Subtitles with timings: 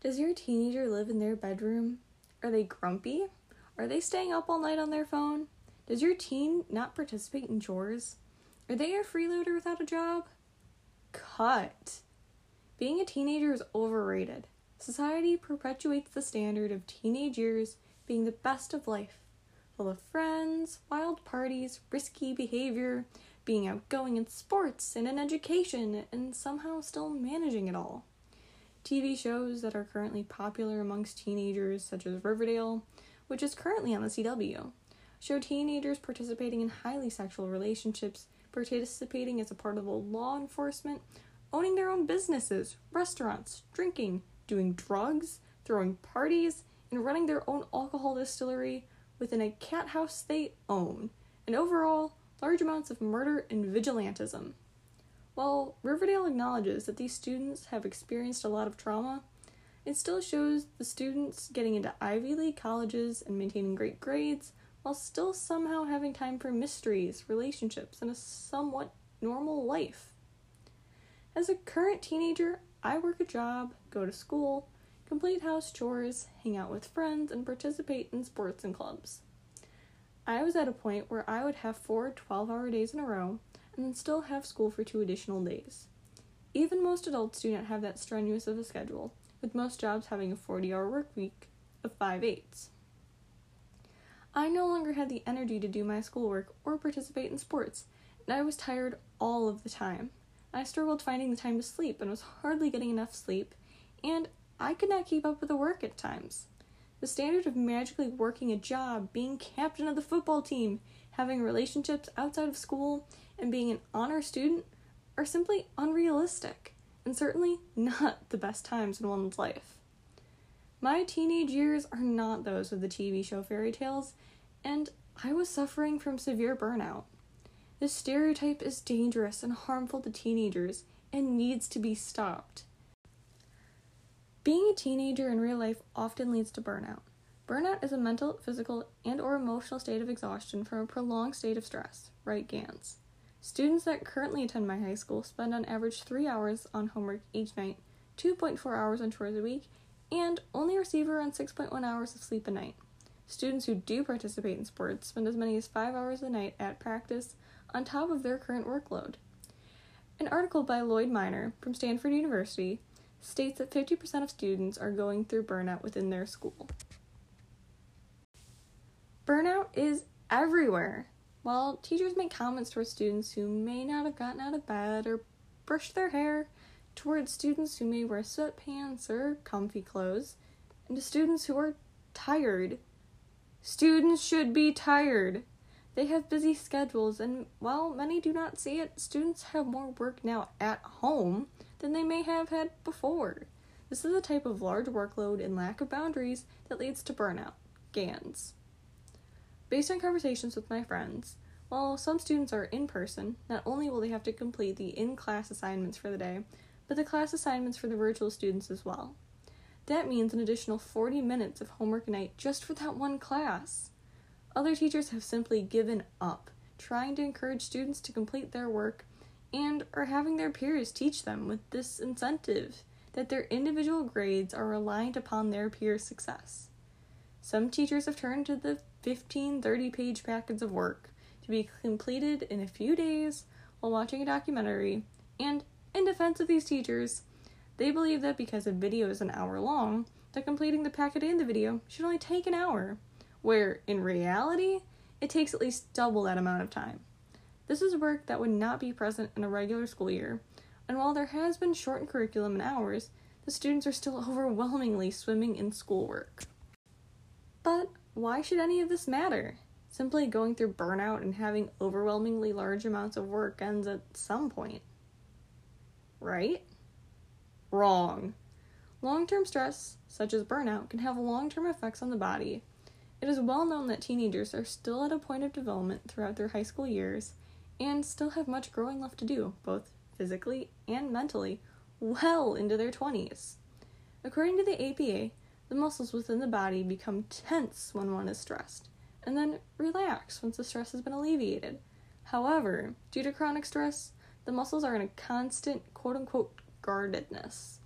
[0.00, 1.98] Does your teenager live in their bedroom?
[2.42, 3.26] Are they grumpy?
[3.76, 5.48] Are they staying up all night on their phone?
[5.86, 8.16] Does your teen not participate in chores?
[8.70, 10.24] Are they a freeloader without a job?
[11.12, 12.00] Cut.
[12.78, 14.46] Being a teenager is overrated.
[14.78, 17.76] Society perpetuates the standard of teenage years
[18.06, 19.18] being the best of life,
[19.76, 23.04] full of friends, wild parties, risky behavior,
[23.44, 28.06] being outgoing in sports and in education, and somehow still managing it all.
[28.84, 32.84] TV shows that are currently popular amongst teenagers, such as Riverdale,
[33.28, 34.72] which is currently on the CW,
[35.20, 41.00] show teenagers participating in highly sexual relationships, participating as a part of law enforcement,
[41.52, 48.14] owning their own businesses, restaurants, drinking, doing drugs, throwing parties, and running their own alcohol
[48.14, 48.86] distillery
[49.18, 51.10] within a cat house they own,
[51.46, 54.52] and overall, large amounts of murder and vigilantism.
[55.40, 59.22] While Riverdale acknowledges that these students have experienced a lot of trauma,
[59.86, 64.92] it still shows the students getting into Ivy League colleges and maintaining great grades while
[64.92, 70.10] still somehow having time for mysteries, relationships, and a somewhat normal life.
[71.34, 74.68] As a current teenager, I work a job, go to school,
[75.06, 79.20] complete house chores, hang out with friends, and participate in sports and clubs.
[80.26, 83.06] I was at a point where I would have four 12 hour days in a
[83.06, 83.38] row
[83.76, 85.86] and still have school for two additional days.
[86.52, 90.32] Even most adults do not have that strenuous of a schedule, with most jobs having
[90.32, 91.48] a 40 hour work week
[91.84, 92.70] of 5 eighths.
[94.34, 97.84] I no longer had the energy to do my schoolwork or participate in sports,
[98.26, 100.10] and I was tired all of the time.
[100.52, 103.54] I struggled finding the time to sleep and was hardly getting enough sleep,
[104.02, 106.46] and I could not keep up with the work at times.
[107.00, 110.80] The standard of magically working a job, being captain of the football team,
[111.20, 113.06] having relationships outside of school,
[113.38, 114.64] and being an honor student
[115.18, 116.72] are simply unrealistic,
[117.04, 119.74] and certainly not the best times in one's life.
[120.80, 124.14] My teenage years are not those of the TV show fairy tales,
[124.64, 124.88] and
[125.22, 127.04] I was suffering from severe burnout.
[127.80, 132.62] This stereotype is dangerous and harmful to teenagers and needs to be stopped.
[134.42, 137.00] Being a teenager in real life often leads to burnout.
[137.50, 141.56] Burnout is a mental, physical, and or emotional state of exhaustion from a prolonged state
[141.56, 142.98] of stress, right Gans.
[143.40, 147.56] Students that currently attend my high school spend on average 3 hours on homework each
[147.56, 147.78] night,
[148.18, 149.64] 2.4 hours on chores a week,
[150.12, 152.76] and only receive around 6.1 hours of sleep a night.
[153.26, 156.78] Students who do participate in sports spend as many as 5 hours a night at
[156.78, 157.34] practice
[157.74, 159.14] on top of their current workload.
[160.20, 162.78] An article by Lloyd Minor from Stanford University
[163.20, 166.68] states that 50% of students are going through burnout within their school.
[169.30, 171.06] Burnout is everywhere.
[171.42, 175.20] While teachers make comments towards students who may not have gotten out of bed or
[175.66, 176.48] brushed their hair,
[176.96, 180.34] towards students who may wear sweatpants or comfy clothes,
[180.88, 181.76] and to students who are
[182.12, 182.78] tired.
[183.62, 185.44] Students should be tired.
[185.94, 190.24] They have busy schedules, and while many do not see it, students have more work
[190.24, 191.46] now at home
[191.78, 193.46] than they may have had before.
[193.90, 197.52] This is a type of large workload and lack of boundaries that leads to burnout.
[197.92, 198.54] GANS.
[199.70, 201.36] Based on conversations with my friends,
[201.68, 205.14] while some students are in person, not only will they have to complete the in
[205.14, 206.40] class assignments for the day,
[206.88, 209.14] but the class assignments for the virtual students as well.
[209.86, 213.90] That means an additional 40 minutes of homework a night just for that one class.
[214.56, 219.04] Other teachers have simply given up, trying to encourage students to complete their work
[219.52, 222.82] and are having their peers teach them with this incentive
[223.12, 226.68] that their individual grades are reliant upon their peers' success.
[227.40, 231.10] Some teachers have turned to the 15 30 page packets of work
[231.42, 233.44] to be completed in a few days
[233.80, 235.04] while watching a documentary,
[235.38, 237.22] and in defense of these teachers,
[237.78, 241.40] they believe that because a video is an hour long, that completing the packet and
[241.40, 242.98] the video should only take an hour,
[243.42, 244.80] where in reality,
[245.20, 247.00] it takes at least double that amount of time.
[247.66, 250.40] This is work that would not be present in a regular school year,
[250.86, 253.10] and while there has been shortened curriculum and hours,
[253.44, 256.44] the students are still overwhelmingly swimming in schoolwork.
[257.62, 259.56] But why should any of this matter?
[259.88, 264.82] Simply going through burnout and having overwhelmingly large amounts of work ends at some point.
[266.20, 266.62] Right?
[267.70, 268.34] Wrong.
[269.02, 272.62] Long term stress, such as burnout, can have long term effects on the body.
[273.20, 276.48] It is well known that teenagers are still at a point of development throughout their
[276.48, 277.32] high school years
[277.78, 281.60] and still have much growing left to do, both physically and mentally,
[281.98, 283.54] well into their 20s.
[284.22, 285.30] According to the APA,
[285.70, 288.88] the muscles within the body become tense when one is stressed,
[289.22, 291.78] and then relax once the stress has been alleviated.
[292.24, 294.10] However, due to chronic stress,
[294.44, 297.78] the muscles are in a constant quote unquote guardedness.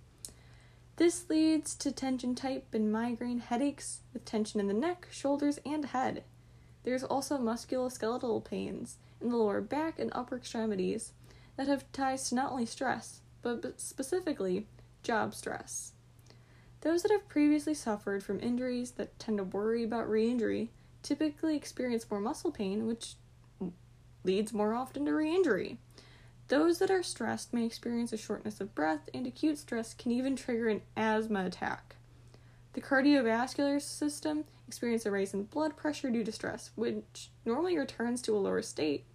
[0.95, 5.85] This leads to tension type and migraine headaches with tension in the neck, shoulders, and
[5.85, 6.23] head.
[6.83, 11.13] There's also musculoskeletal pains in the lower back and upper extremities
[11.55, 14.65] that have ties to not only stress, but specifically
[15.03, 15.91] job stress.
[16.85, 20.69] Those that have previously suffered from injuries that tend to worry about re injury
[21.01, 23.15] typically experience more muscle pain, which
[24.23, 25.79] leads more often to re injury.
[26.47, 30.35] Those that are stressed may experience a shortness of breath, and acute stress can even
[30.35, 31.95] trigger an asthma attack.
[32.73, 38.21] The cardiovascular system experiences a rise in blood pressure due to stress, which normally returns
[38.21, 39.05] to a lower state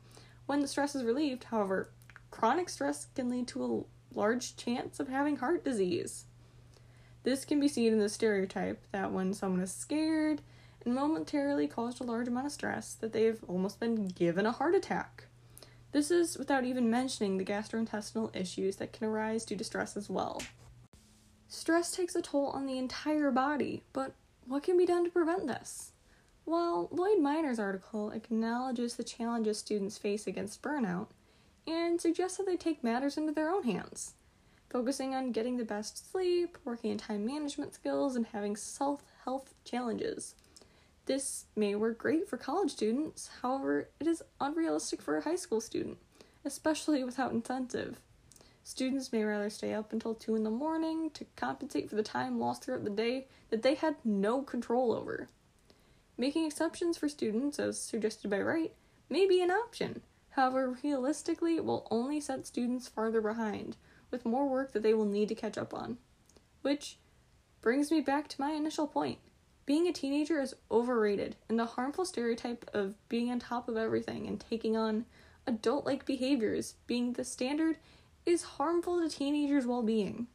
[0.47, 1.45] when the stress is relieved.
[1.45, 1.91] However,
[2.33, 6.25] chronic stress can lead to a large chance of having heart disease.
[7.23, 10.41] This can be seen in the stereotype that when someone is scared
[10.85, 14.75] and momentarily caused a large amount of stress, that they've almost been given a heart
[14.75, 15.25] attack.
[15.93, 20.09] This is without even mentioning the gastrointestinal issues that can arise due to stress as
[20.09, 20.41] well.
[21.49, 24.15] Stress takes a toll on the entire body, but
[24.47, 25.93] what can be done to prevent this?
[26.47, 31.09] Well, Lloyd Minor's article acknowledges the challenges students face against burnout
[31.67, 34.15] and suggests that they take matters into their own hands,
[34.71, 39.53] focusing on getting the best sleep, working on time management skills, and having self health
[39.65, 40.37] challenges.
[41.07, 45.61] This may work great for college students, however, it is unrealistic for a high school
[45.61, 45.99] student,
[46.45, 48.01] especially without incentive.
[48.63, 52.39] Students may rather stay up until 2 in the morning to compensate for the time
[52.39, 55.29] lost throughout the day that they had no control over.
[56.17, 58.73] Making exceptions for students, as suggested by Wright,
[59.09, 60.03] may be an option.
[60.31, 63.77] However, realistically, it will only set students farther behind,
[64.11, 65.99] with more work that they will need to catch up on.
[66.63, 66.97] Which
[67.61, 69.19] brings me back to my initial point.
[69.67, 74.27] Being a teenager is overrated, and the harmful stereotype of being on top of everything
[74.27, 75.05] and taking on
[75.47, 77.77] adult like behaviors being the standard
[78.27, 80.27] is harmful to teenagers' well being.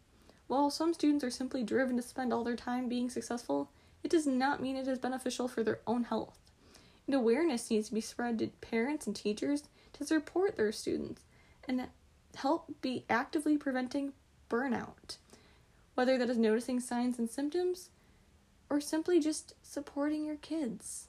[0.47, 3.71] While some students are simply driven to spend all their time being successful,
[4.03, 6.37] it does not mean it is beneficial for their own health.
[7.07, 9.63] And awareness needs to be spread to parents and teachers
[9.93, 11.21] to support their students
[11.67, 11.87] and
[12.35, 14.13] help be actively preventing
[14.49, 15.17] burnout.
[15.95, 17.89] Whether that is noticing signs and symptoms
[18.69, 21.07] or simply just supporting your kids.